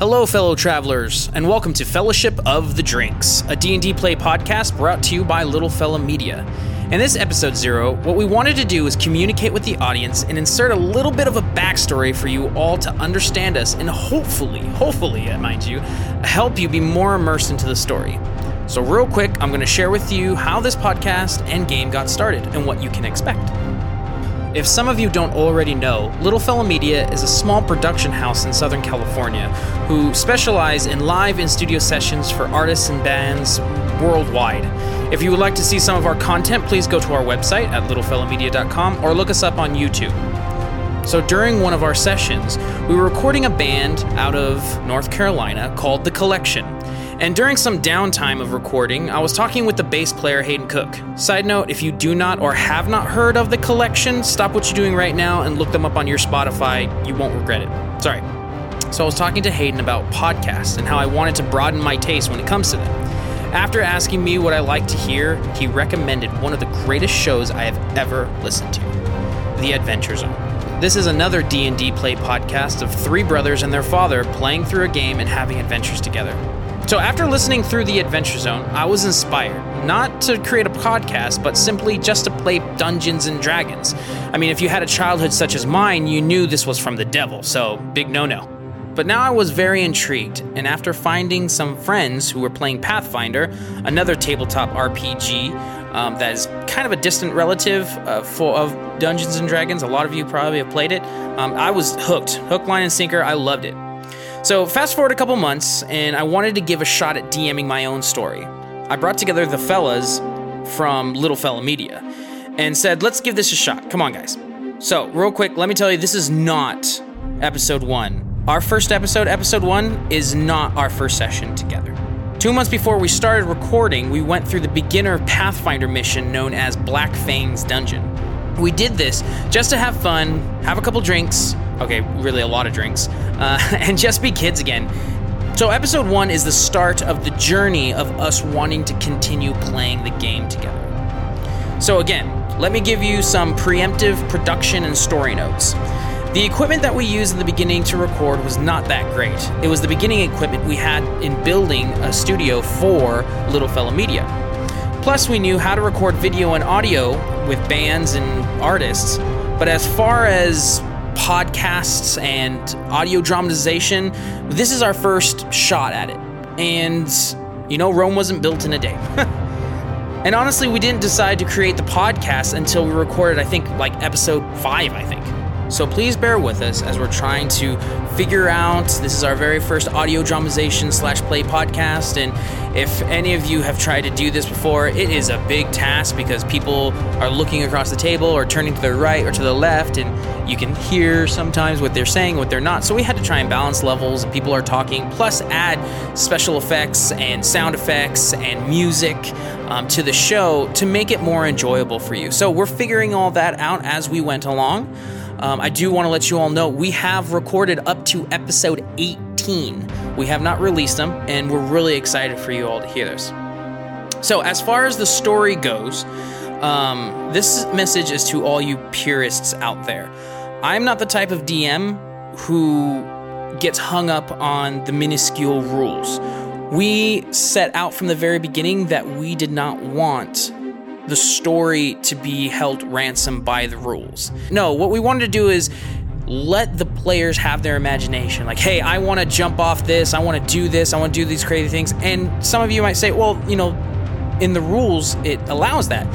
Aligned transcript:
Hello, 0.00 0.24
fellow 0.24 0.54
travelers, 0.54 1.30
and 1.34 1.46
welcome 1.46 1.74
to 1.74 1.84
Fellowship 1.84 2.40
of 2.46 2.74
the 2.74 2.82
Drinks, 2.82 3.44
a 3.48 3.54
D&D 3.54 3.92
play 3.92 4.16
podcast 4.16 4.74
brought 4.74 5.02
to 5.02 5.14
you 5.14 5.22
by 5.22 5.44
Little 5.44 5.68
Fella 5.68 5.98
Media. 5.98 6.38
In 6.84 6.98
this 6.98 7.16
episode 7.16 7.54
zero, 7.54 7.96
what 7.96 8.16
we 8.16 8.24
wanted 8.24 8.56
to 8.56 8.64
do 8.64 8.86
is 8.86 8.96
communicate 8.96 9.52
with 9.52 9.62
the 9.62 9.76
audience 9.76 10.24
and 10.24 10.38
insert 10.38 10.70
a 10.70 10.74
little 10.74 11.12
bit 11.12 11.28
of 11.28 11.36
a 11.36 11.42
backstory 11.42 12.16
for 12.16 12.28
you 12.28 12.48
all 12.56 12.78
to 12.78 12.88
understand 12.92 13.58
us 13.58 13.74
and 13.74 13.90
hopefully, 13.90 14.60
hopefully, 14.68 15.28
uh, 15.28 15.36
mind 15.36 15.64
you, 15.64 15.80
help 16.24 16.58
you 16.58 16.66
be 16.66 16.80
more 16.80 17.14
immersed 17.14 17.50
into 17.50 17.66
the 17.66 17.76
story. 17.76 18.18
So, 18.68 18.80
real 18.80 19.06
quick, 19.06 19.32
I'm 19.42 19.50
going 19.50 19.60
to 19.60 19.66
share 19.66 19.90
with 19.90 20.10
you 20.10 20.34
how 20.34 20.60
this 20.60 20.76
podcast 20.76 21.42
and 21.42 21.68
game 21.68 21.90
got 21.90 22.08
started 22.08 22.46
and 22.54 22.64
what 22.64 22.82
you 22.82 22.88
can 22.88 23.04
expect. 23.04 23.50
If 24.52 24.66
some 24.66 24.88
of 24.88 24.98
you 24.98 25.08
don't 25.08 25.32
already 25.32 25.76
know, 25.76 26.12
Little 26.20 26.40
Fella 26.40 26.64
Media 26.64 27.08
is 27.12 27.22
a 27.22 27.28
small 27.28 27.62
production 27.62 28.10
house 28.10 28.46
in 28.46 28.52
Southern 28.52 28.82
California 28.82 29.48
who 29.86 30.12
specialize 30.12 30.86
in 30.86 30.98
live 31.06 31.38
and 31.38 31.48
studio 31.48 31.78
sessions 31.78 32.32
for 32.32 32.46
artists 32.46 32.88
and 32.88 33.00
bands 33.04 33.60
worldwide. 34.02 34.64
If 35.14 35.22
you 35.22 35.30
would 35.30 35.38
like 35.38 35.54
to 35.54 35.62
see 35.62 35.78
some 35.78 35.96
of 35.96 36.04
our 36.04 36.16
content, 36.16 36.64
please 36.64 36.88
go 36.88 36.98
to 36.98 37.12
our 37.12 37.22
website 37.22 37.68
at 37.68 37.88
littlefellamedia.com 37.88 39.04
or 39.04 39.14
look 39.14 39.30
us 39.30 39.44
up 39.44 39.56
on 39.58 39.74
YouTube. 39.74 40.10
So 41.06 41.24
during 41.28 41.60
one 41.60 41.72
of 41.72 41.84
our 41.84 41.94
sessions, 41.94 42.58
we 42.88 42.96
were 42.96 43.04
recording 43.04 43.44
a 43.44 43.50
band 43.50 44.00
out 44.18 44.34
of 44.34 44.84
North 44.84 45.12
Carolina 45.12 45.72
called 45.78 46.04
The 46.04 46.10
Collection. 46.10 46.64
And 47.20 47.36
during 47.36 47.58
some 47.58 47.82
downtime 47.82 48.40
of 48.40 48.54
recording, 48.54 49.10
I 49.10 49.18
was 49.18 49.34
talking 49.34 49.66
with 49.66 49.76
the 49.76 49.84
bass 49.84 50.10
player 50.10 50.40
Hayden 50.40 50.66
Cook. 50.68 50.98
Side 51.16 51.44
note 51.44 51.68
if 51.68 51.82
you 51.82 51.92
do 51.92 52.14
not 52.14 52.40
or 52.40 52.54
have 52.54 52.88
not 52.88 53.06
heard 53.06 53.36
of 53.36 53.50
The 53.50 53.58
Collection, 53.58 54.24
stop 54.24 54.54
what 54.54 54.64
you're 54.64 54.74
doing 54.74 54.94
right 54.94 55.14
now 55.14 55.42
and 55.42 55.58
look 55.58 55.70
them 55.70 55.84
up 55.84 55.96
on 55.96 56.06
your 56.06 56.16
Spotify. 56.16 56.88
You 57.06 57.14
won't 57.14 57.34
regret 57.38 57.60
it. 57.60 58.02
Sorry. 58.02 58.20
So 58.90 59.04
I 59.04 59.06
was 59.06 59.14
talking 59.16 59.42
to 59.42 59.50
Hayden 59.50 59.80
about 59.80 60.10
podcasts 60.10 60.78
and 60.78 60.88
how 60.88 60.96
I 60.96 61.04
wanted 61.04 61.34
to 61.36 61.42
broaden 61.42 61.78
my 61.78 61.94
taste 61.98 62.30
when 62.30 62.40
it 62.40 62.46
comes 62.46 62.70
to 62.70 62.78
them. 62.78 62.88
After 63.52 63.82
asking 63.82 64.24
me 64.24 64.38
what 64.38 64.54
I 64.54 64.60
like 64.60 64.86
to 64.86 64.96
hear, 64.96 65.36
he 65.52 65.66
recommended 65.66 66.30
one 66.40 66.54
of 66.54 66.60
the 66.60 66.72
greatest 66.86 67.12
shows 67.12 67.50
I 67.50 67.64
have 67.64 67.98
ever 67.98 68.34
listened 68.42 68.72
to, 68.72 68.80
The 69.60 69.72
Adventure 69.72 70.16
Zone. 70.16 70.80
This 70.80 70.96
is 70.96 71.04
another 71.04 71.42
D&D 71.42 71.92
play 71.92 72.14
podcast 72.14 72.80
of 72.80 72.94
three 72.94 73.24
brothers 73.24 73.62
and 73.62 73.70
their 73.70 73.82
father 73.82 74.24
playing 74.24 74.64
through 74.64 74.84
a 74.84 74.88
game 74.88 75.20
and 75.20 75.28
having 75.28 75.58
adventures 75.58 76.00
together. 76.00 76.34
So, 76.86 76.98
after 76.98 77.26
listening 77.26 77.62
through 77.62 77.84
the 77.84 78.00
Adventure 78.00 78.38
Zone, 78.38 78.64
I 78.70 78.84
was 78.84 79.04
inspired 79.04 79.84
not 79.84 80.20
to 80.22 80.38
create 80.42 80.66
a 80.66 80.70
podcast, 80.70 81.42
but 81.42 81.56
simply 81.56 81.98
just 81.98 82.24
to 82.24 82.30
play 82.30 82.58
Dungeons 82.76 83.26
and 83.26 83.40
Dragons. 83.40 83.94
I 84.32 84.38
mean, 84.38 84.50
if 84.50 84.60
you 84.60 84.68
had 84.68 84.82
a 84.82 84.86
childhood 84.86 85.32
such 85.32 85.54
as 85.54 85.66
mine, 85.66 86.08
you 86.08 86.20
knew 86.20 86.46
this 86.46 86.66
was 86.66 86.78
from 86.78 86.96
the 86.96 87.04
devil, 87.04 87.42
so 87.44 87.76
big 87.94 88.10
no 88.10 88.26
no. 88.26 88.48
But 88.94 89.06
now 89.06 89.20
I 89.20 89.30
was 89.30 89.50
very 89.50 89.82
intrigued, 89.82 90.40
and 90.56 90.66
after 90.66 90.92
finding 90.92 91.48
some 91.48 91.76
friends 91.76 92.28
who 92.28 92.40
were 92.40 92.50
playing 92.50 92.80
Pathfinder, 92.80 93.44
another 93.84 94.16
tabletop 94.16 94.70
RPG 94.70 95.54
um, 95.94 96.14
that 96.18 96.32
is 96.32 96.46
kind 96.66 96.86
of 96.86 96.92
a 96.92 96.96
distant 96.96 97.34
relative 97.34 97.86
uh, 97.98 98.22
for, 98.22 98.56
of 98.56 98.72
Dungeons 98.98 99.36
and 99.36 99.48
Dragons, 99.48 99.84
a 99.84 99.86
lot 99.86 100.06
of 100.06 100.14
you 100.14 100.24
probably 100.24 100.58
have 100.58 100.70
played 100.70 100.90
it. 100.90 101.02
Um, 101.38 101.54
I 101.54 101.70
was 101.70 101.94
hooked, 102.00 102.34
hook, 102.34 102.66
line, 102.66 102.82
and 102.82 102.92
sinker. 102.92 103.22
I 103.22 103.34
loved 103.34 103.64
it. 103.64 103.74
So, 104.42 104.64
fast 104.64 104.94
forward 104.94 105.12
a 105.12 105.14
couple 105.14 105.36
months, 105.36 105.82
and 105.82 106.16
I 106.16 106.22
wanted 106.22 106.54
to 106.54 106.62
give 106.62 106.80
a 106.80 106.84
shot 106.84 107.18
at 107.18 107.24
DMing 107.24 107.66
my 107.66 107.84
own 107.84 108.00
story. 108.00 108.42
I 108.88 108.96
brought 108.96 109.18
together 109.18 109.44
the 109.44 109.58
fellas 109.58 110.18
from 110.76 111.12
Little 111.12 111.36
Fella 111.36 111.62
Media 111.62 111.98
and 112.56 112.76
said, 112.76 113.02
let's 113.02 113.20
give 113.20 113.36
this 113.36 113.52
a 113.52 113.54
shot. 113.54 113.90
Come 113.90 114.00
on, 114.00 114.12
guys. 114.12 114.38
So, 114.78 115.08
real 115.08 115.30
quick, 115.30 115.58
let 115.58 115.68
me 115.68 115.74
tell 115.74 115.92
you, 115.92 115.98
this 115.98 116.14
is 116.14 116.30
not 116.30 117.02
episode 117.42 117.82
one. 117.82 118.44
Our 118.48 118.62
first 118.62 118.92
episode, 118.92 119.28
episode 119.28 119.62
one, 119.62 120.10
is 120.10 120.34
not 120.34 120.74
our 120.74 120.88
first 120.88 121.18
session 121.18 121.54
together. 121.54 121.94
Two 122.38 122.54
months 122.54 122.70
before 122.70 122.96
we 122.96 123.08
started 123.08 123.44
recording, 123.44 124.08
we 124.08 124.22
went 124.22 124.48
through 124.48 124.60
the 124.60 124.68
beginner 124.68 125.18
Pathfinder 125.26 125.86
mission 125.86 126.32
known 126.32 126.54
as 126.54 126.76
Black 126.76 127.14
Fang's 127.14 127.62
Dungeon. 127.62 128.02
We 128.56 128.70
did 128.70 128.92
this 128.94 129.22
just 129.50 129.68
to 129.70 129.76
have 129.76 129.94
fun, 130.00 130.40
have 130.62 130.78
a 130.78 130.80
couple 130.80 131.02
drinks, 131.02 131.54
okay, 131.80 132.00
really 132.22 132.40
a 132.40 132.46
lot 132.46 132.66
of 132.66 132.72
drinks, 132.72 133.08
uh, 133.40 133.58
and 133.72 133.98
just 133.98 134.22
be 134.22 134.30
kids 134.30 134.60
again. 134.60 134.88
So, 135.56 135.70
episode 135.70 136.06
one 136.06 136.30
is 136.30 136.44
the 136.44 136.52
start 136.52 137.02
of 137.02 137.24
the 137.24 137.30
journey 137.32 137.92
of 137.92 138.10
us 138.18 138.42
wanting 138.42 138.84
to 138.86 138.94
continue 138.94 139.52
playing 139.54 140.04
the 140.04 140.10
game 140.10 140.48
together. 140.48 140.78
So, 141.80 142.00
again, 142.00 142.58
let 142.58 142.72
me 142.72 142.80
give 142.80 143.02
you 143.02 143.22
some 143.22 143.56
preemptive 143.56 144.28
production 144.28 144.84
and 144.84 144.96
story 144.96 145.34
notes. 145.34 145.74
The 146.32 146.44
equipment 146.44 146.80
that 146.82 146.94
we 146.94 147.04
used 147.04 147.32
in 147.32 147.38
the 147.38 147.44
beginning 147.44 147.82
to 147.84 147.96
record 147.96 148.42
was 148.44 148.56
not 148.56 148.84
that 148.86 149.12
great. 149.14 149.38
It 149.64 149.68
was 149.68 149.80
the 149.80 149.88
beginning 149.88 150.30
equipment 150.30 150.64
we 150.64 150.76
had 150.76 151.02
in 151.22 151.42
building 151.42 151.86
a 152.04 152.12
studio 152.12 152.62
for 152.62 153.22
Little 153.50 153.66
Fella 153.66 153.92
Media. 153.92 154.24
Plus, 155.02 155.28
we 155.28 155.38
knew 155.38 155.58
how 155.58 155.74
to 155.74 155.80
record 155.80 156.14
video 156.14 156.54
and 156.54 156.62
audio 156.62 157.10
with 157.48 157.58
bands 157.68 158.14
and 158.14 158.62
artists. 158.62 159.18
But 159.58 159.68
as 159.68 159.86
far 159.96 160.26
as 160.26 160.80
podcasts 161.30 162.20
and 162.20 162.58
audio 162.90 163.20
dramatization, 163.20 164.10
this 164.48 164.72
is 164.72 164.82
our 164.82 164.92
first 164.92 165.52
shot 165.52 165.92
at 165.92 166.10
it. 166.10 166.16
And, 166.58 167.08
you 167.70 167.78
know, 167.78 167.92
Rome 167.92 168.16
wasn't 168.16 168.42
built 168.42 168.64
in 168.64 168.72
a 168.72 168.78
day. 168.80 168.94
and 170.24 170.34
honestly, 170.34 170.66
we 170.66 170.80
didn't 170.80 171.00
decide 171.00 171.38
to 171.38 171.44
create 171.44 171.76
the 171.76 171.84
podcast 171.84 172.54
until 172.54 172.84
we 172.84 172.90
recorded, 172.90 173.38
I 173.38 173.44
think, 173.44 173.68
like 173.78 173.94
episode 174.02 174.42
five, 174.58 174.92
I 174.92 175.04
think. 175.04 175.39
So 175.70 175.86
please 175.86 176.16
bear 176.16 176.36
with 176.36 176.62
us 176.62 176.82
as 176.82 176.98
we're 176.98 177.12
trying 177.12 177.46
to 177.48 177.78
figure 178.16 178.48
out. 178.48 178.86
This 178.86 179.14
is 179.14 179.22
our 179.22 179.36
very 179.36 179.60
first 179.60 179.88
audio 179.88 180.20
dramatization 180.20 180.90
slash 180.90 181.20
play 181.22 181.44
podcast, 181.44 182.16
and 182.16 182.32
if 182.76 183.02
any 183.02 183.34
of 183.34 183.46
you 183.46 183.62
have 183.62 183.78
tried 183.78 184.00
to 184.02 184.10
do 184.10 184.32
this 184.32 184.46
before, 184.46 184.88
it 184.88 185.10
is 185.10 185.28
a 185.28 185.38
big 185.46 185.70
task 185.70 186.16
because 186.16 186.42
people 186.44 186.92
are 187.20 187.30
looking 187.30 187.62
across 187.62 187.88
the 187.88 187.96
table 187.96 188.26
or 188.26 188.44
turning 188.44 188.74
to 188.74 188.80
the 188.80 188.92
right 188.92 189.24
or 189.24 189.30
to 189.30 189.42
the 189.42 189.54
left, 189.54 189.96
and 189.96 190.50
you 190.50 190.56
can 190.56 190.74
hear 190.74 191.28
sometimes 191.28 191.80
what 191.80 191.94
they're 191.94 192.04
saying, 192.04 192.36
what 192.36 192.50
they're 192.50 192.60
not. 192.60 192.82
So 192.82 192.92
we 192.92 193.04
had 193.04 193.16
to 193.16 193.22
try 193.22 193.38
and 193.38 193.48
balance 193.48 193.84
levels, 193.84 194.24
and 194.24 194.32
people 194.32 194.52
are 194.52 194.62
talking, 194.62 195.08
plus 195.10 195.40
add 195.42 195.78
special 196.18 196.58
effects 196.58 197.12
and 197.12 197.46
sound 197.46 197.76
effects 197.76 198.34
and 198.34 198.68
music 198.68 199.16
um, 199.68 199.86
to 199.86 200.02
the 200.02 200.12
show 200.12 200.68
to 200.74 200.84
make 200.84 201.12
it 201.12 201.22
more 201.22 201.46
enjoyable 201.46 202.00
for 202.00 202.16
you. 202.16 202.32
So 202.32 202.50
we're 202.50 202.66
figuring 202.66 203.14
all 203.14 203.30
that 203.30 203.60
out 203.60 203.84
as 203.84 204.08
we 204.08 204.20
went 204.20 204.46
along. 204.46 204.92
Um, 205.40 205.58
I 205.58 205.70
do 205.70 205.90
want 205.90 206.04
to 206.04 206.10
let 206.10 206.30
you 206.30 206.38
all 206.38 206.50
know 206.50 206.68
we 206.68 206.90
have 206.90 207.32
recorded 207.32 207.80
up 207.86 208.04
to 208.06 208.28
episode 208.30 208.84
18. 208.98 210.16
We 210.16 210.26
have 210.26 210.42
not 210.42 210.60
released 210.60 210.98
them, 210.98 211.12
and 211.28 211.50
we're 211.50 211.66
really 211.66 211.94
excited 211.94 212.38
for 212.38 212.52
you 212.52 212.68
all 212.68 212.80
to 212.80 212.86
hear 212.86 213.06
this. 213.06 213.32
So, 214.20 214.42
as 214.42 214.60
far 214.60 214.84
as 214.84 214.98
the 214.98 215.06
story 215.06 215.56
goes, 215.56 216.04
um, 216.60 217.30
this 217.32 217.64
message 217.72 218.10
is 218.10 218.28
to 218.28 218.44
all 218.44 218.60
you 218.60 218.76
purists 218.92 219.54
out 219.54 219.86
there. 219.86 220.10
I'm 220.62 220.84
not 220.84 220.98
the 220.98 221.06
type 221.06 221.30
of 221.30 221.46
DM 221.46 221.96
who 222.40 223.02
gets 223.60 223.78
hung 223.78 224.10
up 224.10 224.30
on 224.32 224.84
the 224.84 224.92
minuscule 224.92 225.62
rules. 225.62 226.20
We 226.70 227.24
set 227.32 227.74
out 227.74 227.94
from 227.94 228.08
the 228.08 228.14
very 228.14 228.38
beginning 228.38 228.88
that 228.88 229.08
we 229.08 229.34
did 229.34 229.50
not 229.50 229.82
want 229.82 230.52
the 231.10 231.16
story 231.16 231.94
to 232.02 232.14
be 232.14 232.48
held 232.48 232.82
ransom 232.84 233.42
by 233.42 233.66
the 233.66 233.76
rules. 233.76 234.32
No, 234.50 234.72
what 234.72 234.90
we 234.90 235.00
wanted 235.00 235.20
to 235.20 235.28
do 235.28 235.50
is 235.50 235.68
let 236.26 236.78
the 236.78 236.86
players 236.86 237.36
have 237.36 237.62
their 237.62 237.74
imagination. 237.74 238.46
Like, 238.46 238.58
hey, 238.58 238.80
I 238.80 238.98
want 238.98 239.18
to 239.18 239.26
jump 239.26 239.58
off 239.58 239.84
this, 239.84 240.14
I 240.14 240.20
want 240.20 240.40
to 240.40 240.54
do 240.54 240.68
this, 240.68 240.94
I 240.94 240.98
want 241.00 241.12
to 241.12 241.20
do 241.20 241.26
these 241.26 241.44
crazy 241.44 241.68
things. 241.68 241.92
And 242.00 242.44
some 242.44 242.62
of 242.62 242.70
you 242.70 242.80
might 242.80 242.94
say, 242.94 243.10
well, 243.10 243.42
you 243.48 243.56
know, 243.56 243.70
in 244.40 244.52
the 244.52 244.60
rules, 244.60 245.16
it 245.16 245.40
allows 245.48 245.88
that. 245.88 246.06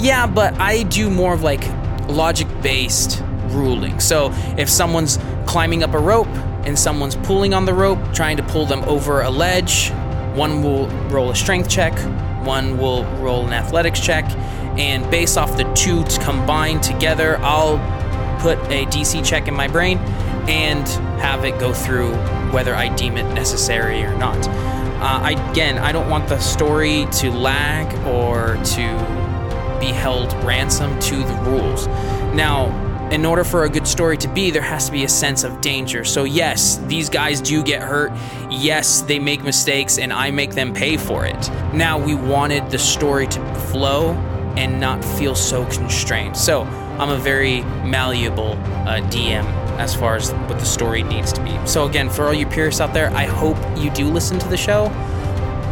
Yeah, 0.00 0.26
but 0.26 0.54
I 0.54 0.84
do 0.84 1.10
more 1.10 1.34
of 1.34 1.42
like 1.42 1.68
logic 2.08 2.48
based 2.62 3.22
ruling. 3.48 4.00
So 4.00 4.30
if 4.56 4.70
someone's 4.70 5.18
climbing 5.46 5.82
up 5.82 5.92
a 5.92 5.98
rope 5.98 6.28
and 6.64 6.78
someone's 6.78 7.16
pulling 7.16 7.52
on 7.52 7.66
the 7.66 7.74
rope, 7.74 7.98
trying 8.14 8.38
to 8.38 8.42
pull 8.44 8.64
them 8.64 8.82
over 8.84 9.20
a 9.20 9.30
ledge, 9.30 9.90
one 10.34 10.62
will 10.62 10.88
roll 11.10 11.30
a 11.30 11.36
strength 11.36 11.68
check, 11.68 11.92
one 12.48 12.78
will 12.78 13.04
roll 13.20 13.46
an 13.46 13.52
athletics 13.52 14.00
check, 14.00 14.24
and 14.78 15.08
based 15.10 15.36
off 15.36 15.56
the 15.58 15.70
two 15.74 16.02
combined 16.24 16.82
together, 16.82 17.36
I'll 17.42 17.76
put 18.40 18.58
a 18.70 18.86
DC 18.86 19.24
check 19.24 19.48
in 19.48 19.54
my 19.54 19.68
brain 19.68 19.98
and 20.48 20.88
have 21.20 21.44
it 21.44 21.60
go 21.60 21.74
through 21.74 22.14
whether 22.52 22.74
I 22.74 22.88
deem 22.96 23.18
it 23.18 23.30
necessary 23.34 24.02
or 24.02 24.16
not. 24.16 24.38
Uh, 24.48 25.20
I, 25.22 25.50
again, 25.50 25.76
I 25.78 25.92
don't 25.92 26.08
want 26.08 26.26
the 26.28 26.38
story 26.38 27.06
to 27.12 27.30
lag 27.30 27.86
or 28.06 28.56
to 28.56 29.78
be 29.78 29.92
held 29.92 30.32
ransom 30.42 30.98
to 31.00 31.16
the 31.16 31.34
rules. 31.44 31.86
Now, 32.34 32.87
in 33.10 33.24
order 33.24 33.42
for 33.42 33.64
a 33.64 33.68
good 33.68 33.86
story 33.86 34.16
to 34.18 34.28
be, 34.28 34.50
there 34.50 34.62
has 34.62 34.86
to 34.86 34.92
be 34.92 35.04
a 35.04 35.08
sense 35.08 35.42
of 35.42 35.60
danger. 35.60 36.04
So, 36.04 36.24
yes, 36.24 36.76
these 36.86 37.08
guys 37.08 37.40
do 37.40 37.62
get 37.62 37.82
hurt. 37.82 38.12
Yes, 38.50 39.00
they 39.00 39.18
make 39.18 39.42
mistakes, 39.42 39.98
and 39.98 40.12
I 40.12 40.30
make 40.30 40.50
them 40.50 40.74
pay 40.74 40.96
for 40.96 41.24
it. 41.24 41.48
Now, 41.72 41.98
we 41.98 42.14
wanted 42.14 42.70
the 42.70 42.78
story 42.78 43.26
to 43.28 43.54
flow 43.70 44.12
and 44.56 44.78
not 44.78 45.02
feel 45.02 45.34
so 45.34 45.64
constrained. 45.66 46.36
So, 46.36 46.62
I'm 46.98 47.10
a 47.10 47.16
very 47.16 47.62
malleable 47.84 48.52
uh, 48.86 49.00
DM 49.08 49.44
as 49.78 49.94
far 49.94 50.16
as 50.16 50.32
what 50.32 50.58
the 50.58 50.64
story 50.64 51.02
needs 51.02 51.32
to 51.32 51.42
be. 51.42 51.58
So, 51.66 51.86
again, 51.86 52.10
for 52.10 52.24
all 52.24 52.34
you 52.34 52.46
purists 52.46 52.80
out 52.80 52.92
there, 52.92 53.10
I 53.12 53.24
hope 53.24 53.56
you 53.78 53.90
do 53.90 54.08
listen 54.08 54.38
to 54.40 54.48
the 54.48 54.56
show, 54.56 54.88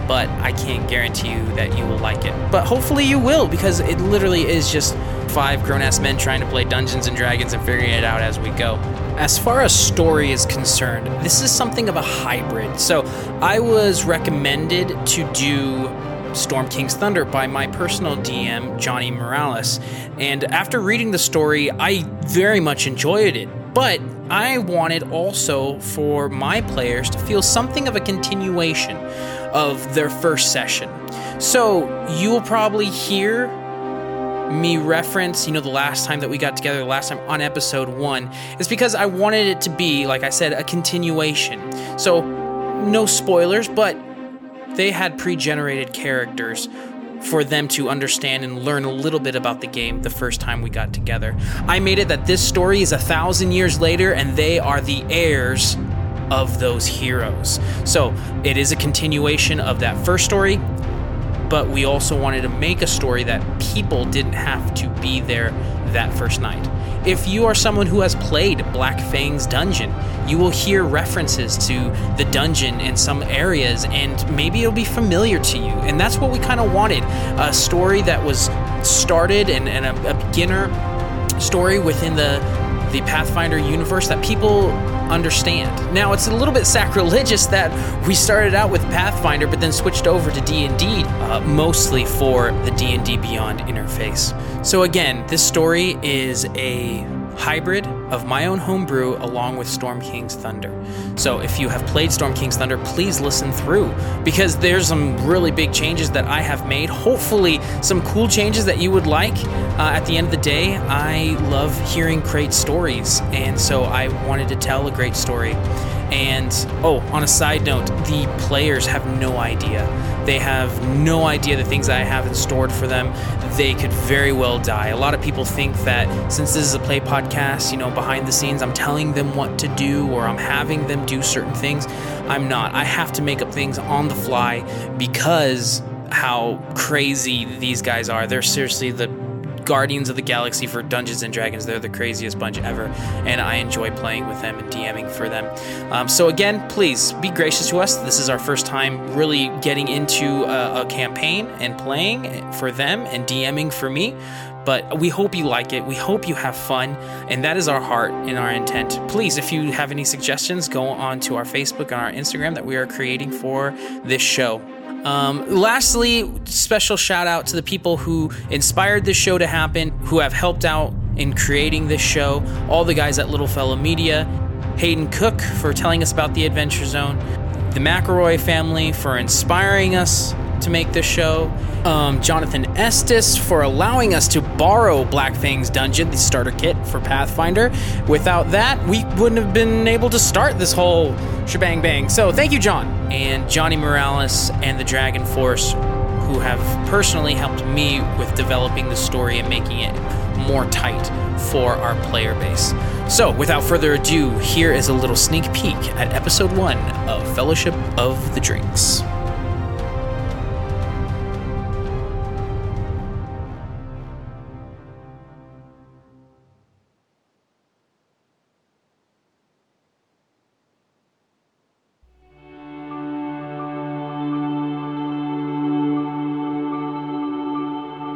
but 0.07 0.29
I 0.41 0.53
can't 0.53 0.89
guarantee 0.89 1.33
you 1.33 1.45
that 1.55 1.77
you 1.77 1.85
will 1.85 1.99
like 1.99 2.25
it. 2.25 2.35
But 2.51 2.67
hopefully 2.67 3.05
you 3.05 3.19
will, 3.19 3.49
because 3.49 3.81
it 3.81 4.01
literally 4.01 4.47
is 4.47 4.71
just 4.71 4.97
five 5.31 5.65
grown 5.65 5.83
ass 5.83 5.99
men 5.99 6.17
trying 6.17 6.41
to 6.41 6.47
play 6.47 6.65
Dungeons 6.65 7.07
and 7.07 7.17
Dragons 7.17 7.53
and 7.53 7.63
figuring 7.65 7.91
it 7.91 8.05
out 8.05 8.21
as 8.21 8.39
we 8.39 8.51
go. 8.51 8.77
As 9.19 9.39
far 9.39 9.63
as 9.63 9.75
story 9.75 10.31
is 10.31 10.47
concerned, 10.47 11.07
this 11.25 11.43
is 11.43 11.51
something 11.51 11.89
of 11.89 11.97
a 11.97 12.03
hybrid. 12.03 12.79
So, 12.79 13.03
I 13.41 13.59
was 13.61 14.05
recommended 14.05 14.89
to 15.07 15.33
do 15.33 15.91
Storm 16.35 16.69
King's 16.69 16.95
Thunder 16.95 17.25
by 17.25 17.47
my 17.47 17.67
personal 17.67 18.17
DM, 18.17 18.79
Johnny 18.79 19.11
Morales. 19.11 19.81
And 20.19 20.45
after 20.45 20.81
reading 20.81 21.11
the 21.11 21.19
story, 21.19 21.71
I 21.71 22.03
very 22.27 22.61
much 22.61 22.87
enjoyed 22.87 23.37
it. 23.37 23.49
But 23.73 24.01
I 24.29 24.59
wanted 24.59 25.05
also 25.05 25.79
for 25.81 26.29
my 26.29 26.61
players 26.61 27.09
to 27.11 27.19
feel 27.19 27.43
something 27.43 27.89
of 27.89 27.97
a 27.97 28.01
continuation 28.01 28.97
of 29.57 29.95
their 29.95 30.11
first 30.11 30.53
session. 30.53 30.91
So 31.41 31.89
you 32.19 32.31
will 32.31 32.43
probably 32.43 32.85
hear 32.85 33.49
me 34.53 34.77
reference, 34.77 35.47
you 35.47 35.53
know, 35.53 35.61
the 35.61 35.71
last 35.71 36.05
time 36.05 36.21
that 36.21 36.29
we 36.29 36.37
got 36.37 36.57
together, 36.57 36.79
the 36.79 36.85
last 36.85 37.09
time 37.09 37.19
on 37.21 37.41
episode 37.41 37.89
one, 37.89 38.31
is 38.61 38.69
because 38.69 38.95
I 38.95 39.07
wanted 39.07 39.47
it 39.47 39.63
to 39.63 39.71
be, 39.71 40.07
like 40.07 40.23
I 40.23 40.31
said, 40.31 40.53
a 40.53 40.63
continuation. 40.63 41.99
So, 41.99 42.21
no 42.85 43.07
spoilers, 43.07 43.67
but 43.67 43.97
they 44.77 44.91
had 44.91 45.19
pre 45.19 45.35
generated 45.37 45.95
characters 45.95 46.69
for 47.23 47.43
them 47.43 47.67
to 47.67 47.89
understand 47.89 48.45
and 48.45 48.63
learn 48.63 48.85
a 48.85 48.93
little 48.93 49.19
bit 49.19 49.35
about 49.35 49.63
the 49.63 49.67
game 49.67 50.03
the 50.03 50.11
first 50.11 50.39
time 50.39 50.61
we 50.61 50.69
got 50.69 50.93
together. 50.93 51.35
I 51.67 51.81
made 51.81 51.99
it 51.99 52.09
that 52.09 52.27
this 52.27 52.47
story 52.47 52.83
is 52.83 52.93
a 52.93 52.99
thousand 52.99 53.53
years 53.53 53.81
later 53.81 54.13
and 54.13 54.37
they 54.37 54.59
are 54.59 54.83
the 54.83 55.03
heirs 55.09 55.77
of 56.31 56.59
those 56.59 56.87
heroes. 56.87 57.61
So 57.85 58.15
it 58.45 58.57
is 58.57 58.73
a 58.73 58.77
continuation 58.77 59.61
of 59.61 59.81
that 59.81 60.05
first 60.05 60.25
story, 60.25 60.61
but 61.49 61.69
we 61.69 61.85
also 61.85 62.21
wanted 62.21 62.43
to 62.43 62.49
make 62.49 62.83
a 62.83 62.87
story 62.87 63.25
that 63.25 63.43
people 63.61 64.05
didn't 64.05 64.33
have 64.33 64.75
to 64.75 64.89
be 65.01 65.21
there 65.21 65.51
that 65.93 66.13
first 66.13 66.41
night. 66.41 66.69
If 67.07 67.29
you 67.29 67.47
are 67.47 67.55
someone 67.55 67.87
who 67.87 68.01
has 68.01 68.17
played 68.17 68.59
Black 68.73 68.99
Fang's 69.13 69.47
dungeon, 69.47 69.95
you 70.27 70.39
will 70.39 70.51
hear 70.51 70.83
references 70.83 71.57
to 71.69 71.75
the 72.17 72.29
dungeon 72.33 72.81
in 72.81 72.97
some 72.97 73.23
areas, 73.23 73.85
and 73.85 74.35
maybe 74.35 74.61
it'll 74.63 74.73
be 74.73 74.85
familiar 74.85 75.39
to 75.39 75.59
you. 75.59 75.71
And 75.87 76.01
that's 76.01 76.19
what 76.19 76.33
we 76.33 76.41
kind 76.41 76.59
of 76.59 76.73
wanted 76.73 77.05
a 77.39 77.53
story 77.53 78.03
that 78.03 78.25
was 78.25 78.51
started 78.83 79.49
and, 79.49 79.69
and 79.69 79.87
a, 79.87 80.11
a 80.11 80.27
beginner 80.27 80.69
story 81.39 81.79
within 81.79 82.17
the 82.17 82.66
the 83.01 83.07
Pathfinder 83.07 83.59
universe 83.59 84.09
that 84.09 84.25
people 84.25 84.71
understand. 85.11 85.95
Now, 85.95 86.15
it's 86.15 86.29
a 86.29 86.35
little 86.35 86.55
bit 86.55 86.67
sacrilegious 86.67 87.45
that 87.47 87.71
we 88.07 88.15
started 88.15 88.55
out 88.55 88.71
with 88.71 88.81
Pathfinder 88.85 89.47
but 89.47 89.61
then 89.61 89.73
switched 89.73 90.07
over 90.07 90.31
to 90.31 90.41
D&D 90.41 91.05
uh, 91.05 91.41
mostly 91.41 92.07
for 92.07 92.53
the 92.65 92.71
D&D 92.73 93.19
Beyond 93.19 93.61
interface. 93.61 94.35
So 94.65 94.83
again, 94.83 95.27
this 95.27 95.47
story 95.47 95.99
is 96.03 96.47
a 96.55 97.16
hybrid 97.37 97.87
of 98.11 98.27
my 98.27 98.47
own 98.47 98.59
homebrew 98.59 99.17
along 99.17 99.57
with 99.57 99.69
Storm 99.69 100.01
King's 100.01 100.35
Thunder. 100.35 100.73
So 101.17 101.41
if 101.41 101.59
you 101.59 101.69
have 101.69 101.85
played 101.87 102.13
Storm 102.13 102.35
King's 102.35 102.57
Thunder, 102.57 102.79
please 102.79 103.21
listen 103.21 103.53
through 103.53 103.95
because 104.25 104.57
there's 104.57 104.89
some 104.89 105.17
really 105.27 105.51
big 105.51 105.73
changes 105.73 106.11
that 106.13 106.25
I 106.27 106.41
have 106.41 106.67
made. 106.67 106.89
Hopefully, 106.89 107.61
some 107.83 108.03
cool 108.03 108.29
changes 108.29 108.65
that 108.65 108.79
you 108.79 108.91
would 108.91 109.07
like. 109.07 109.37
Uh, 109.79 109.93
at 109.95 110.07
the 110.07 110.17
end 110.17 110.27
of 110.27 110.31
the 110.31 110.39
day, 110.39 110.77
I 110.77 111.37
love 111.49 111.79
hearing 111.93 112.21
great 112.21 112.53
stories, 112.53 113.21
and 113.33 113.61
so 113.61 113.85
I 113.85 114.09
wanted 114.27 114.49
to 114.49 114.57
tell 114.57 114.87
a 114.89 114.91
great 114.91 115.17
story. 115.17 115.55
And 116.13 116.53
oh, 116.85 117.01
on 117.13 117.23
a 117.23 117.27
side 117.27 117.65
note, 117.65 117.87
the 117.87 118.27
players 118.47 118.87
have 118.87 119.07
no 119.19 119.39
idea. 119.39 119.85
They 120.25 120.39
have 120.39 120.87
no 120.99 121.25
idea 121.25 121.57
the 121.57 121.65
things 121.65 121.89
I 121.89 121.99
have 121.99 122.27
in 122.27 122.35
stored 122.35 122.73
for 122.73 122.87
them. 122.87 123.13
They 123.57 123.75
could 123.75 123.93
very 123.93 124.33
well 124.33 124.59
die. 124.59 124.89
A 124.89 124.97
lot 124.97 125.15
of 125.15 125.23
people 125.23 125.45
think 125.45 125.77
that 125.85 126.33
since 126.33 126.55
this 126.55 126.65
is 126.65 126.75
a 126.75 126.81
play 126.81 127.01
podcast, 127.01 127.71
you 127.73 127.79
know, 127.79 127.91
behind 127.91 128.27
the 128.27 128.33
scenes, 128.33 128.63
I'm 128.63 128.75
telling 128.75 129.13
them 129.13 129.35
what 129.37 129.59
to 129.61 129.69
do 129.69 130.11
or 130.11 130.23
I'm 130.23 130.39
having 130.39 130.87
them 130.87 131.07
do 131.07 131.23
certain 131.23 131.55
things. 131.55 131.87
I'm 132.29 132.49
not. 132.49 132.75
I 132.75 132.85
have 132.85 133.13
to 133.15 133.23
make 133.23 133.41
up 133.41 133.53
things 133.53 133.79
on 133.79 134.09
the 134.09 134.15
fly 134.15 134.63
because 134.99 135.83
how 136.11 136.63
crazy 136.75 137.45
these 137.45 137.83
guys 137.83 138.09
are. 138.09 138.27
They're 138.27 138.43
seriously 138.43 138.91
the 138.91 139.26
Guardians 139.67 140.09
of 140.09 140.17
the 140.17 140.23
Galaxy 140.23 140.67
for 140.67 140.83
Dungeons 140.83 141.23
and 141.23 141.35
Dragons. 141.35 141.67
They're 141.67 141.79
the 141.79 141.89
craziest 141.89 142.39
bunch 142.39 142.59
ever, 142.59 142.87
and 143.27 143.41
I 143.41 143.57
enjoy 143.57 143.91
playing 143.91 144.27
with 144.29 144.41
them 144.41 144.59
and 144.59 144.73
DMing 144.73 145.11
for 145.11 145.29
them. 145.29 145.45
Um, 145.93 146.09
so 146.09 146.29
again, 146.29 146.67
please 146.69 147.13
be 147.15 147.31
gracious 147.31 147.69
to 147.71 147.79
us. 147.79 147.97
This 147.97 148.19
is 148.19 148.31
our 148.31 148.39
first 148.39 148.65
time 148.65 149.15
really 149.15 149.49
getting 149.61 149.89
into 149.89 150.45
a, 150.45 150.83
a 150.83 150.87
campaign 150.87 151.47
and 151.61 151.77
playing 151.77 152.53
for 152.53 152.71
them 152.71 153.01
and 153.01 153.27
DMing 153.27 153.73
for 153.73 153.91
me 153.91 154.17
but 154.67 154.99
we 154.99 155.09
hope 155.09 155.35
you 155.35 155.45
like 155.45 155.73
it. 155.73 155.87
We 155.87 155.95
hope 155.95 156.29
you 156.29 156.35
have 156.35 156.57
fun, 156.57 156.97
and 157.31 157.43
that 157.45 157.57
is 157.57 157.69
our 157.69 157.81
heart 157.81 158.11
and 158.11 158.37
our 158.37 158.51
intent. 158.51 159.01
Please, 159.09 159.39
if 159.39 159.53
you 159.53 159.71
have 159.73 159.93
any 159.93 160.05
suggestions, 160.05 160.69
go 160.69 160.89
on 160.89 161.21
to 161.21 161.37
our 161.37 161.45
Facebook 161.45 161.93
and 161.93 161.95
our 161.95 162.11
Instagram 162.11 162.55
that 162.57 162.67
we 162.67 162.77
are 162.77 162.87
creating 162.87 163.31
for 163.31 163.73
this 164.05 164.21
show. 164.21 164.61
Um, 165.05 165.49
lastly, 165.49 166.29
special 166.47 166.97
shout 166.97 167.29
out 167.29 167.47
to 167.47 167.57
the 167.57 167.63
people 167.63 167.97
who 167.97 168.33
inspired 168.51 169.05
this 169.05 169.17
show 169.17 169.39
to 169.39 169.47
happen, 169.47 169.91
who 170.01 170.19
have 170.19 170.33
helped 170.33 170.65
out 170.65 170.93
in 171.17 171.33
creating 171.33 171.87
this 171.87 172.03
show. 172.03 172.43
All 172.69 172.85
the 172.85 172.95
guys 172.95 173.21
at 173.21 173.31
Little 173.31 173.47
Fella 173.47 173.77
Media, 173.77 174.25
Hayden 174.79 175.09
Cook 175.11 175.41
for 175.41 175.73
telling 175.73 176.03
us 176.03 176.11
about 176.11 176.35
the 176.35 176.45
Adventure 176.45 176.85
Zone, 176.85 177.17
the 177.71 177.81
McElroy 177.81 178.41
family 178.41 178.91
for 178.91 179.17
inspiring 179.17 179.95
us 179.95 180.35
to 180.67 180.71
make 180.71 180.93
this 180.93 181.07
show, 181.07 181.49
um, 181.85 182.21
Jonathan 182.21 182.67
Estes 182.77 183.37
for 183.37 183.63
allowing 183.63 184.15
us 184.15 184.27
to 184.27 184.43
borrow 184.43 185.05
Black 185.05 185.35
Fang's 185.37 185.71
dungeon, 185.71 186.11
the 186.11 186.17
starter 186.17 186.51
kit 186.51 186.77
for 186.89 187.01
Pathfinder. 187.01 187.73
Without 188.09 188.51
that, 188.51 188.85
we 188.89 189.05
wouldn't 189.17 189.41
have 189.41 189.55
been 189.55 189.87
able 189.87 190.11
to 190.11 190.19
start 190.19 190.59
this 190.59 190.73
whole 190.73 191.17
shebang 191.47 191.81
bang. 191.81 192.09
So 192.09 192.33
thank 192.33 192.51
you, 192.51 192.59
John. 192.59 192.87
And 193.13 193.49
Johnny 193.49 193.77
Morales 193.77 194.51
and 194.63 194.79
the 194.79 194.85
Dragon 194.85 195.25
Force, 195.25 195.73
who 195.73 196.41
have 196.41 196.61
personally 196.89 197.35
helped 197.35 197.65
me 197.67 198.01
with 198.19 198.35
developing 198.35 198.89
the 198.89 198.97
story 198.97 199.39
and 199.39 199.49
making 199.49 199.79
it 199.81 199.95
more 200.37 200.67
tight 200.67 201.07
for 201.53 201.77
our 201.77 201.95
player 202.11 202.35
base. 202.41 202.75
So, 203.09 203.31
without 203.31 203.63
further 203.63 203.95
ado, 203.95 204.31
here 204.39 204.73
is 204.73 204.89
a 204.89 204.93
little 204.93 205.15
sneak 205.15 205.45
peek 205.53 205.77
at 205.95 206.13
episode 206.13 206.51
one 206.57 206.79
of 207.09 207.23
Fellowship 207.37 207.75
of 207.97 208.35
the 208.35 208.41
Drinks. 208.41 209.03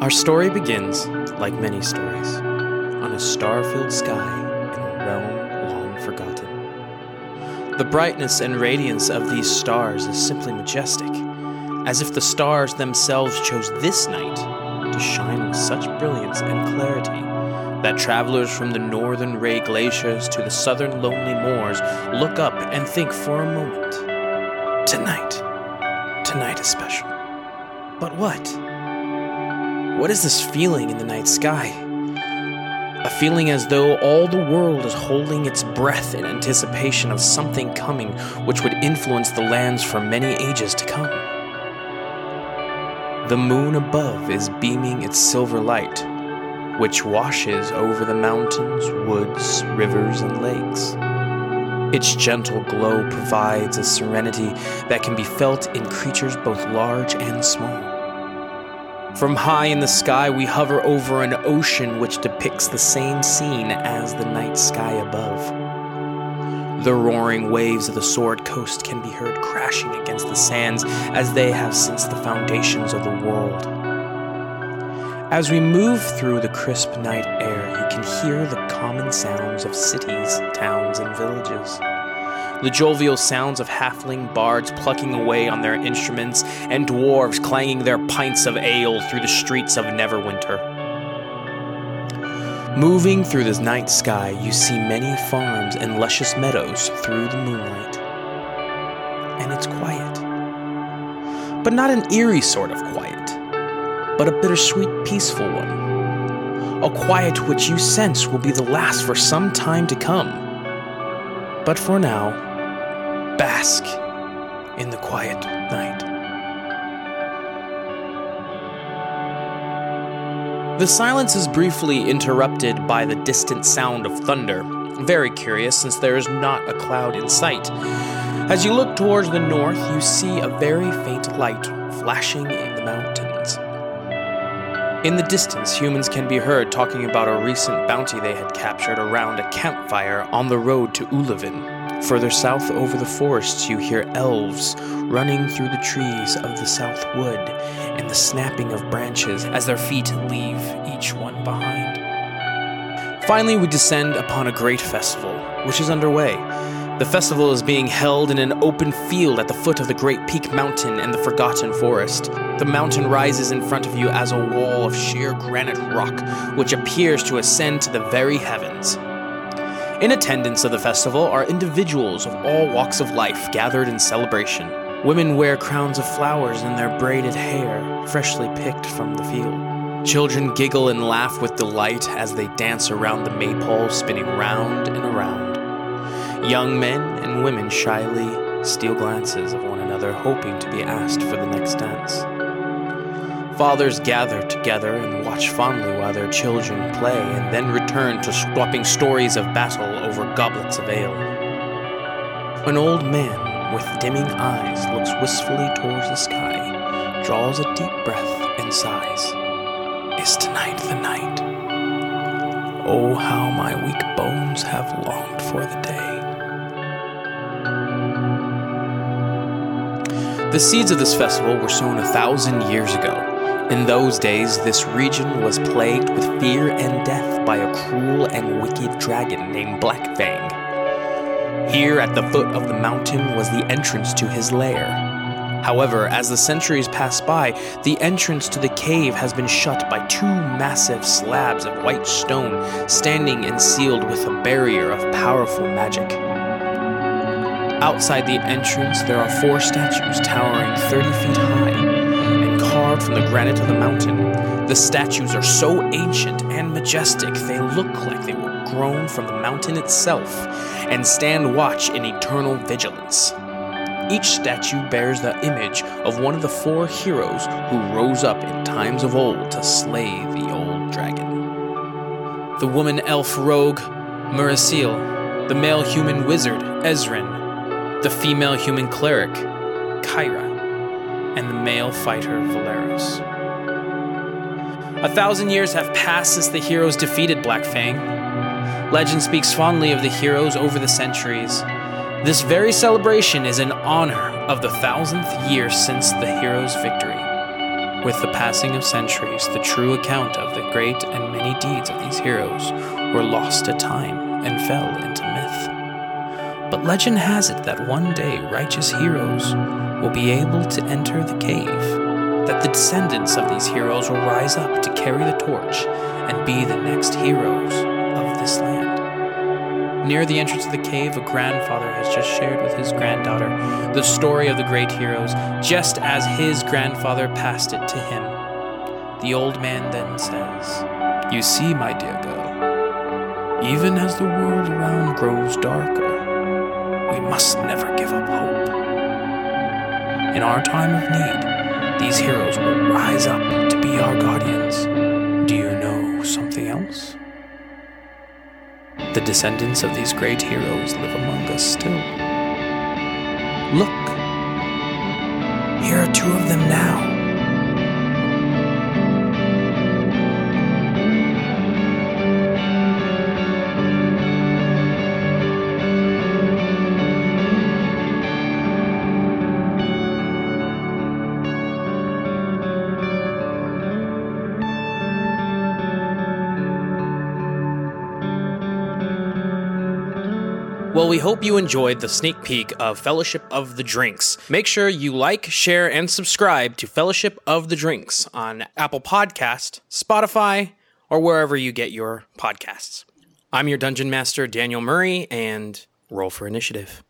Our 0.00 0.08
story 0.10 0.48
begins, 0.48 1.06
like 1.38 1.52
many 1.52 1.82
stories, 1.82 2.36
on 2.36 3.12
a 3.12 3.20
star 3.20 3.62
filled 3.62 3.92
sky 3.92 4.38
in 4.72 4.80
a 4.80 4.96
realm 5.06 5.68
long 5.68 6.00
forgotten. 6.00 7.76
The 7.76 7.84
brightness 7.84 8.40
and 8.40 8.56
radiance 8.56 9.10
of 9.10 9.28
these 9.28 9.50
stars 9.50 10.06
is 10.06 10.26
simply 10.26 10.54
majestic, 10.54 11.10
as 11.86 12.00
if 12.00 12.14
the 12.14 12.20
stars 12.22 12.72
themselves 12.72 13.38
chose 13.40 13.68
this 13.82 14.06
night 14.06 14.36
to 14.90 14.98
shine 14.98 15.48
with 15.48 15.56
such 15.56 15.84
brilliance 15.98 16.40
and 16.40 16.74
clarity 16.74 17.20
that 17.82 17.98
travelers 17.98 18.50
from 18.50 18.70
the 18.70 18.78
northern 18.78 19.38
Ray 19.38 19.60
glaciers 19.60 20.30
to 20.30 20.42
the 20.42 20.50
southern 20.50 21.02
lonely 21.02 21.34
moors 21.34 21.80
look 22.18 22.38
up 22.38 22.54
and 22.72 22.88
think 22.88 23.12
for 23.12 23.42
a 23.42 23.54
moment 23.54 23.92
Tonight, 24.88 25.30
tonight 26.24 26.58
is 26.58 26.66
special. 26.66 27.06
But 28.00 28.16
what? 28.16 28.69
What 30.00 30.10
is 30.10 30.22
this 30.22 30.40
feeling 30.40 30.88
in 30.88 30.96
the 30.96 31.04
night 31.04 31.28
sky? 31.28 31.66
A 33.04 33.10
feeling 33.20 33.50
as 33.50 33.66
though 33.66 33.98
all 33.98 34.26
the 34.26 34.38
world 34.38 34.86
is 34.86 34.94
holding 34.94 35.44
its 35.44 35.62
breath 35.62 36.14
in 36.14 36.24
anticipation 36.24 37.12
of 37.12 37.20
something 37.20 37.74
coming 37.74 38.12
which 38.46 38.62
would 38.62 38.72
influence 38.82 39.30
the 39.30 39.42
lands 39.42 39.84
for 39.84 40.00
many 40.00 40.28
ages 40.42 40.74
to 40.76 40.86
come. 40.86 41.10
The 43.28 43.36
moon 43.36 43.74
above 43.74 44.30
is 44.30 44.48
beaming 44.58 45.02
its 45.02 45.18
silver 45.18 45.60
light, 45.60 46.02
which 46.80 47.04
washes 47.04 47.70
over 47.70 48.06
the 48.06 48.14
mountains, 48.14 48.86
woods, 49.06 49.62
rivers, 49.64 50.22
and 50.22 50.40
lakes. 50.40 50.94
Its 51.94 52.16
gentle 52.16 52.62
glow 52.62 53.06
provides 53.10 53.76
a 53.76 53.84
serenity 53.84 54.48
that 54.88 55.02
can 55.02 55.14
be 55.14 55.24
felt 55.24 55.66
in 55.76 55.84
creatures 55.90 56.38
both 56.38 56.64
large 56.70 57.14
and 57.16 57.44
small. 57.44 57.99
From 59.20 59.36
high 59.36 59.66
in 59.66 59.80
the 59.80 59.86
sky, 59.86 60.30
we 60.30 60.46
hover 60.46 60.82
over 60.82 61.22
an 61.22 61.34
ocean 61.44 62.00
which 62.00 62.22
depicts 62.22 62.68
the 62.68 62.78
same 62.78 63.22
scene 63.22 63.70
as 63.70 64.14
the 64.14 64.24
night 64.24 64.56
sky 64.56 64.92
above. 64.92 66.84
The 66.84 66.94
roaring 66.94 67.50
waves 67.50 67.86
of 67.90 67.96
the 67.96 68.02
Sword 68.02 68.46
Coast 68.46 68.82
can 68.82 69.02
be 69.02 69.10
heard 69.10 69.38
crashing 69.42 69.94
against 69.96 70.26
the 70.26 70.34
sands 70.34 70.84
as 70.86 71.34
they 71.34 71.52
have 71.52 71.76
since 71.76 72.04
the 72.04 72.16
foundations 72.16 72.94
of 72.94 73.04
the 73.04 73.10
world. 73.10 73.66
As 75.30 75.50
we 75.50 75.60
move 75.60 76.02
through 76.18 76.40
the 76.40 76.48
crisp 76.48 76.96
night 77.00 77.26
air, 77.26 77.68
you 77.68 77.88
can 77.94 78.02
hear 78.24 78.46
the 78.46 78.66
common 78.70 79.12
sounds 79.12 79.66
of 79.66 79.74
cities, 79.74 80.38
towns, 80.54 80.98
and 80.98 81.14
villages. 81.14 81.78
The 82.62 82.68
jovial 82.68 83.16
sounds 83.16 83.58
of 83.58 83.70
halfling 83.70 84.34
bards 84.34 84.70
plucking 84.72 85.14
away 85.14 85.48
on 85.48 85.62
their 85.62 85.74
instruments 85.74 86.42
and 86.44 86.86
dwarves 86.86 87.42
clanging 87.42 87.84
their 87.84 87.98
pints 88.06 88.44
of 88.44 88.58
ale 88.58 89.00
through 89.08 89.20
the 89.20 89.28
streets 89.28 89.78
of 89.78 89.86
Neverwinter. 89.86 90.58
Moving 92.76 93.24
through 93.24 93.44
the 93.44 93.58
night 93.62 93.88
sky, 93.88 94.38
you 94.42 94.52
see 94.52 94.76
many 94.76 95.16
farms 95.30 95.74
and 95.74 95.98
luscious 95.98 96.36
meadows 96.36 96.90
through 97.02 97.28
the 97.28 97.38
moonlight. 97.38 97.96
And 99.40 99.50
it's 99.54 99.66
quiet. 99.66 100.14
But 101.64 101.72
not 101.72 101.88
an 101.88 102.12
eerie 102.12 102.42
sort 102.42 102.72
of 102.72 102.78
quiet, 102.92 103.26
but 104.18 104.28
a 104.28 104.32
bittersweet, 104.32 105.06
peaceful 105.06 105.50
one. 105.50 106.82
A 106.84 106.90
quiet 106.90 107.48
which 107.48 107.70
you 107.70 107.78
sense 107.78 108.26
will 108.26 108.38
be 108.38 108.52
the 108.52 108.62
last 108.62 109.06
for 109.06 109.14
some 109.14 109.50
time 109.50 109.86
to 109.86 109.96
come. 109.96 110.28
But 111.64 111.78
for 111.78 111.98
now, 111.98 112.49
bask 113.40 113.84
in 114.78 114.90
the 114.90 114.98
quiet 114.98 115.42
night. 115.72 115.98
The 120.78 120.86
silence 120.86 121.34
is 121.34 121.48
briefly 121.48 122.10
interrupted 122.10 122.86
by 122.86 123.06
the 123.06 123.14
distant 123.14 123.64
sound 123.64 124.04
of 124.04 124.20
thunder. 124.20 124.62
Very 125.04 125.30
curious, 125.30 125.74
since 125.74 125.96
there 125.96 126.18
is 126.18 126.28
not 126.28 126.68
a 126.68 126.74
cloud 126.74 127.16
in 127.16 127.30
sight. 127.30 127.70
As 128.50 128.62
you 128.62 128.74
look 128.74 128.94
towards 128.94 129.30
the 129.30 129.40
north, 129.40 129.78
you 129.90 130.02
see 130.02 130.40
a 130.40 130.48
very 130.58 130.92
faint 131.06 131.38
light 131.38 131.64
flashing 132.00 132.44
in 132.44 132.74
the 132.74 132.84
mountains. 132.84 133.56
In 135.06 135.16
the 135.16 135.26
distance, 135.30 135.74
humans 135.74 136.10
can 136.10 136.28
be 136.28 136.36
heard 136.36 136.70
talking 136.70 137.06
about 137.06 137.26
a 137.26 137.42
recent 137.42 137.88
bounty 137.88 138.20
they 138.20 138.34
had 138.34 138.52
captured 138.52 138.98
around 138.98 139.40
a 139.40 139.50
campfire 139.50 140.28
on 140.30 140.48
the 140.48 140.58
road 140.58 140.92
to 140.96 141.06
Ulivin. 141.06 141.79
Further 142.08 142.30
south 142.30 142.70
over 142.70 142.96
the 142.96 143.04
forests, 143.04 143.68
you 143.68 143.78
hear 143.78 144.10
elves 144.14 144.74
running 144.80 145.48
through 145.48 145.68
the 145.68 145.80
trees 145.82 146.36
of 146.36 146.58
the 146.58 146.66
south 146.66 147.04
wood 147.16 147.38
and 147.38 148.08
the 148.08 148.14
snapping 148.14 148.72
of 148.72 148.90
branches 148.90 149.44
as 149.44 149.66
their 149.66 149.76
feet 149.76 150.12
leave 150.28 150.60
each 150.86 151.12
one 151.12 151.44
behind. 151.44 151.98
Finally, 153.24 153.56
we 153.56 153.66
descend 153.66 154.16
upon 154.16 154.46
a 154.46 154.52
great 154.52 154.80
festival, 154.80 155.32
which 155.66 155.80
is 155.80 155.90
underway. 155.90 156.34
The 156.98 157.06
festival 157.06 157.52
is 157.52 157.62
being 157.62 157.86
held 157.86 158.30
in 158.30 158.38
an 158.38 158.62
open 158.62 158.92
field 158.92 159.38
at 159.38 159.48
the 159.48 159.54
foot 159.54 159.80
of 159.80 159.88
the 159.88 159.94
Great 159.94 160.26
Peak 160.26 160.52
Mountain 160.52 161.00
and 161.00 161.14
the 161.14 161.18
Forgotten 161.18 161.72
Forest. 161.74 162.24
The 162.58 162.66
mountain 162.66 163.06
rises 163.06 163.52
in 163.52 163.62
front 163.62 163.86
of 163.86 163.96
you 163.96 164.08
as 164.08 164.32
a 164.32 164.38
wall 164.38 164.84
of 164.84 164.96
sheer 164.96 165.32
granite 165.32 165.78
rock, 165.94 166.20
which 166.58 166.72
appears 166.72 167.22
to 167.24 167.38
ascend 167.38 167.82
to 167.82 167.90
the 167.92 168.04
very 168.10 168.36
heavens. 168.36 168.98
In 170.00 170.12
attendance 170.12 170.64
of 170.64 170.70
the 170.70 170.78
festival 170.78 171.24
are 171.24 171.44
individuals 171.44 172.24
of 172.24 172.34
all 172.46 172.66
walks 172.68 173.00
of 173.00 173.10
life 173.10 173.52
gathered 173.52 173.86
in 173.86 173.98
celebration. 173.98 174.66
Women 175.04 175.36
wear 175.36 175.58
crowns 175.58 175.98
of 175.98 176.08
flowers 176.16 176.62
in 176.62 176.74
their 176.74 176.98
braided 176.98 177.34
hair, 177.34 178.06
freshly 178.06 178.48
picked 178.56 178.86
from 178.86 179.14
the 179.14 179.24
field. 179.24 180.06
Children 180.06 180.54
giggle 180.54 180.88
and 180.88 181.06
laugh 181.06 181.42
with 181.42 181.56
delight 181.56 182.08
as 182.08 182.34
they 182.34 182.48
dance 182.56 182.90
around 182.90 183.24
the 183.24 183.30
maypole, 183.30 183.90
spinning 183.90 184.24
round 184.24 184.88
and 184.88 185.04
around. 185.04 186.48
Young 186.48 186.80
men 186.80 187.02
and 187.22 187.44
women 187.44 187.68
shyly 187.68 188.64
steal 188.64 188.94
glances 188.94 189.52
of 189.52 189.62
one 189.64 189.80
another, 189.80 190.14
hoping 190.14 190.58
to 190.60 190.70
be 190.70 190.82
asked 190.82 191.20
for 191.20 191.36
the 191.36 191.46
next 191.46 191.74
dance. 191.74 192.22
Fathers 193.60 194.00
gather 194.00 194.40
together 194.40 194.94
and 194.94 195.26
watch 195.26 195.50
fondly 195.50 195.92
while 195.98 196.14
their 196.14 196.30
children 196.30 196.94
play, 196.94 197.20
and 197.20 197.52
then 197.52 197.70
return 197.70 198.22
to 198.22 198.32
swapping 198.32 198.84
stories 198.84 199.36
of 199.36 199.44
battle 199.52 199.98
over 200.02 200.24
goblets 200.34 200.78
of 200.78 200.88
ale. 200.88 201.12
An 202.66 202.78
old 202.78 203.04
man 203.04 203.74
with 203.74 203.84
dimming 204.00 204.24
eyes, 204.24 204.86
looks 204.94 205.10
wistfully 205.20 205.68
towards 205.76 206.08
the 206.08 206.16
sky, 206.16 207.22
draws 207.22 207.58
a 207.58 207.74
deep 207.74 207.92
breath, 208.02 208.58
and 208.58 208.72
sighs. 208.72 209.26
Is 210.18 210.38
tonight 210.38 210.78
the 210.78 210.94
night? 210.94 211.40
Oh, 212.86 213.14
how 213.14 213.50
my 213.50 213.74
weak 213.84 214.16
bones 214.16 214.62
have 214.62 215.06
longed 215.06 215.42
for 215.42 215.66
the 215.66 215.80
day. 215.82 216.00
The 220.50 220.58
seeds 220.58 220.90
of 220.90 220.98
this 220.98 221.14
festival 221.14 221.58
were 221.58 221.68
sown 221.68 221.98
a 221.98 222.06
thousand 222.10 222.62
years 222.70 222.94
ago. 222.94 223.29
In 223.70 223.86
those 223.86 224.18
days, 224.18 224.58
this 224.64 224.84
region 224.84 225.42
was 225.44 225.60
plagued 225.60 226.10
with 226.10 226.40
fear 226.40 226.70
and 226.70 227.06
death 227.06 227.46
by 227.46 227.58
a 227.58 227.72
cruel 227.72 228.26
and 228.26 228.60
wicked 228.60 228.98
dragon 228.98 229.52
named 229.52 229.80
Black 229.80 230.16
Fang. 230.16 231.70
Here 231.70 232.00
at 232.00 232.16
the 232.16 232.28
foot 232.30 232.48
of 232.48 232.66
the 232.66 232.74
mountain 232.74 233.36
was 233.36 233.48
the 233.50 233.64
entrance 233.70 234.12
to 234.14 234.28
his 234.28 234.50
lair. 234.50 234.86
However, 235.62 236.08
as 236.08 236.28
the 236.28 236.36
centuries 236.36 236.88
pass 236.88 237.20
by, 237.20 237.52
the 237.84 237.96
entrance 238.00 238.48
to 238.48 238.58
the 238.58 238.70
cave 238.70 239.14
has 239.14 239.32
been 239.32 239.46
shut 239.46 239.88
by 239.88 240.04
two 240.08 240.26
massive 240.26 241.06
slabs 241.06 241.64
of 241.64 241.84
white 241.84 242.08
stone 242.08 242.88
standing 242.88 243.44
and 243.44 243.62
sealed 243.62 244.02
with 244.02 244.26
a 244.26 244.42
barrier 244.42 244.90
of 244.90 245.14
powerful 245.14 245.68
magic. 245.68 246.10
Outside 247.80 248.26
the 248.26 248.32
entrance, 248.32 249.02
there 249.02 249.18
are 249.18 249.30
four 249.40 249.60
statues 249.60 250.18
towering 250.26 250.76
30 250.90 251.12
feet 251.12 251.36
high 251.36 251.99
carved 252.90 253.04
from 253.04 253.14
the 253.14 253.28
granite 253.28 253.60
of 253.60 253.68
the 253.68 253.74
mountain. 253.74 254.16
The 254.66 254.74
statues 254.74 255.32
are 255.32 255.44
so 255.44 255.80
ancient 255.92 256.42
and 256.46 256.72
majestic, 256.72 257.32
they 257.34 257.60
look 257.60 257.86
like 258.04 258.26
they 258.26 258.32
were 258.32 258.64
grown 258.66 259.06
from 259.06 259.28
the 259.28 259.34
mountain 259.34 259.76
itself 259.76 260.28
and 260.88 261.06
stand 261.06 261.54
watch 261.54 261.88
in 261.90 262.04
eternal 262.04 262.56
vigilance. 262.56 263.32
Each 264.10 264.30
statue 264.30 264.88
bears 264.90 265.20
the 265.20 265.38
image 265.46 265.84
of 266.04 266.18
one 266.18 266.34
of 266.34 266.42
the 266.42 266.48
four 266.48 266.88
heroes 266.88 267.46
who 267.70 267.78
rose 267.94 268.24
up 268.24 268.42
in 268.42 268.64
times 268.64 269.04
of 269.04 269.14
old 269.14 269.52
to 269.52 269.62
slay 269.62 270.24
the 270.24 270.50
old 270.50 270.90
dragon. 270.90 272.58
The 272.58 272.66
woman 272.66 272.98
elf 273.06 273.38
rogue, 273.38 273.78
Merisiel, 274.34 275.46
the 275.46 275.54
male 275.54 275.82
human 275.82 276.26
wizard, 276.26 276.60
Ezren, 276.82 278.02
the 278.02 278.10
female 278.10 278.54
human 278.54 278.88
cleric, 278.88 279.30
Kyra, 280.02 280.49
and 281.36 281.48
the 281.48 281.54
male 281.54 281.92
fighter, 281.92 282.38
Valeros. 282.40 283.20
A 285.02 285.08
thousand 285.08 285.50
years 285.50 285.72
have 285.72 285.94
passed 285.94 286.34
since 286.34 286.48
the 286.48 286.58
heroes 286.58 286.96
defeated 286.96 287.42
Black 287.42 287.64
Fang, 287.64 288.20
Legend 288.90 289.22
speaks 289.22 289.54
fondly 289.54 289.92
of 289.92 290.02
the 290.02 290.08
heroes 290.08 290.56
over 290.56 290.80
the 290.80 290.88
centuries. 290.88 291.60
This 292.24 292.42
very 292.42 292.72
celebration 292.72 293.46
is 293.46 293.60
in 293.60 293.70
honor 293.70 294.30
of 294.48 294.62
the 294.62 294.70
thousandth 294.70 295.32
year 295.48 295.70
since 295.70 296.10
the 296.10 296.26
hero's 296.40 296.74
victory. 296.74 297.14
With 298.04 298.20
the 298.20 298.32
passing 298.32 298.74
of 298.74 298.82
centuries, 298.82 299.46
the 299.46 299.60
true 299.60 299.92
account 299.92 300.36
of 300.36 300.56
the 300.56 300.68
great 300.72 301.04
and 301.04 301.32
many 301.32 301.56
deeds 301.60 301.88
of 301.88 302.00
these 302.02 302.18
heroes 302.18 302.72
were 303.14 303.22
lost 303.22 303.66
to 303.66 303.74
time 303.74 304.44
and 304.44 304.60
fell 304.66 304.88
into 305.04 305.22
myth. 305.22 306.70
But 306.72 306.82
legend 306.82 307.20
has 307.20 307.48
it 307.48 307.62
that 307.62 307.86
one 307.86 308.12
day 308.14 308.40
righteous 308.40 308.90
heroes 308.90 309.52
will 310.00 310.10
be 310.10 310.30
able 310.30 310.64
to 310.64 310.84
enter 310.84 311.22
the 311.22 311.36
cave, 311.38 311.66
that 312.46 312.62
the 312.62 312.68
descendants 312.68 313.36
of 313.36 313.48
these 313.48 313.66
heroes 313.66 314.10
will 314.10 314.18
rise 314.18 314.56
up 314.56 314.82
to 314.82 314.92
carry 314.94 315.24
the 315.24 315.36
torch 315.38 315.84
and 315.86 316.46
be 316.46 316.64
the 316.64 316.76
next 316.76 317.14
heroes 317.14 317.72
of 317.74 318.38
this 318.38 318.58
land. 318.58 320.08
Near 320.08 320.24
the 320.24 320.40
entrance 320.40 320.64
of 320.64 320.72
the 320.72 320.78
cave, 320.78 321.16
a 321.16 321.20
grandfather 321.20 321.92
has 321.92 322.14
just 322.14 322.28
shared 322.28 322.62
with 322.62 322.74
his 322.74 322.90
granddaughter 322.92 323.48
the 323.92 324.02
story 324.02 324.48
of 324.48 324.56
the 324.56 324.64
great 324.64 324.90
heroes, 324.90 325.34
just 325.62 325.98
as 325.98 326.26
his 326.38 326.62
grandfather 326.62 327.28
passed 327.28 327.72
it 327.72 327.86
to 327.86 327.98
him. 327.98 328.22
The 329.20 329.34
old 329.34 329.60
man 329.60 329.90
then 329.92 330.18
says, 330.18 331.32
You 331.32 331.42
see, 331.42 331.74
my 331.74 331.92
dear 331.92 332.18
girl, 332.22 332.40
even 333.62 333.98
as 333.98 334.16
the 334.16 334.24
world 334.24 334.68
around 334.70 335.16
grows 335.16 335.56
darker, 335.58 337.12
we 337.12 337.20
must 337.20 337.58
never 337.58 337.94
give 337.96 338.10
up 338.10 338.28
hope. 338.28 338.59
In 340.34 340.44
our 340.44 340.62
time 340.62 340.94
of 340.94 341.10
need, 341.10 342.00
these 342.00 342.16
heroes 342.16 342.56
will 342.56 342.92
rise 342.92 343.26
up 343.26 343.42
to 343.70 343.80
be 343.80 343.98
our 343.98 344.16
guardians. 344.18 344.84
Do 345.50 345.56
you 345.56 345.70
know 345.72 346.22
something 346.22 346.68
else? 346.68 347.16
The 349.14 349.20
descendants 349.22 349.82
of 349.82 349.92
these 349.96 350.12
great 350.12 350.40
heroes 350.40 350.94
live 350.94 351.16
among 351.16 351.48
us 351.48 351.64
still. 351.64 351.90
Look, 353.76 354.08
here 355.82 355.98
are 355.98 356.12
two 356.12 356.30
of 356.30 356.48
them 356.48 356.60
now. 356.68 357.09
Well, 381.00 381.08
we 381.08 381.16
hope 381.16 381.42
you 381.42 381.56
enjoyed 381.56 382.02
the 382.02 382.10
sneak 382.10 382.44
peek 382.44 382.74
of 382.78 382.98
Fellowship 382.98 383.42
of 383.50 383.78
the 383.78 383.82
Drinks. 383.82 384.36
Make 384.50 384.66
sure 384.66 384.86
you 384.86 385.16
like, 385.16 385.46
share, 385.46 385.90
and 385.90 386.10
subscribe 386.10 386.76
to 386.76 386.86
Fellowship 386.86 387.38
of 387.46 387.70
the 387.70 387.74
Drinks 387.74 388.28
on 388.34 388.66
Apple 388.76 389.00
Podcast, 389.00 389.80
Spotify, 389.88 390.72
or 391.08 391.18
wherever 391.18 391.56
you 391.56 391.72
get 391.72 391.90
your 391.90 392.24
podcasts. 392.36 393.06
I'm 393.50 393.66
your 393.66 393.78
dungeon 393.78 394.10
master, 394.10 394.46
Daniel 394.46 394.82
Murray, 394.82 395.26
and 395.30 395.86
roll 396.10 396.28
for 396.28 396.46
initiative. 396.46 397.02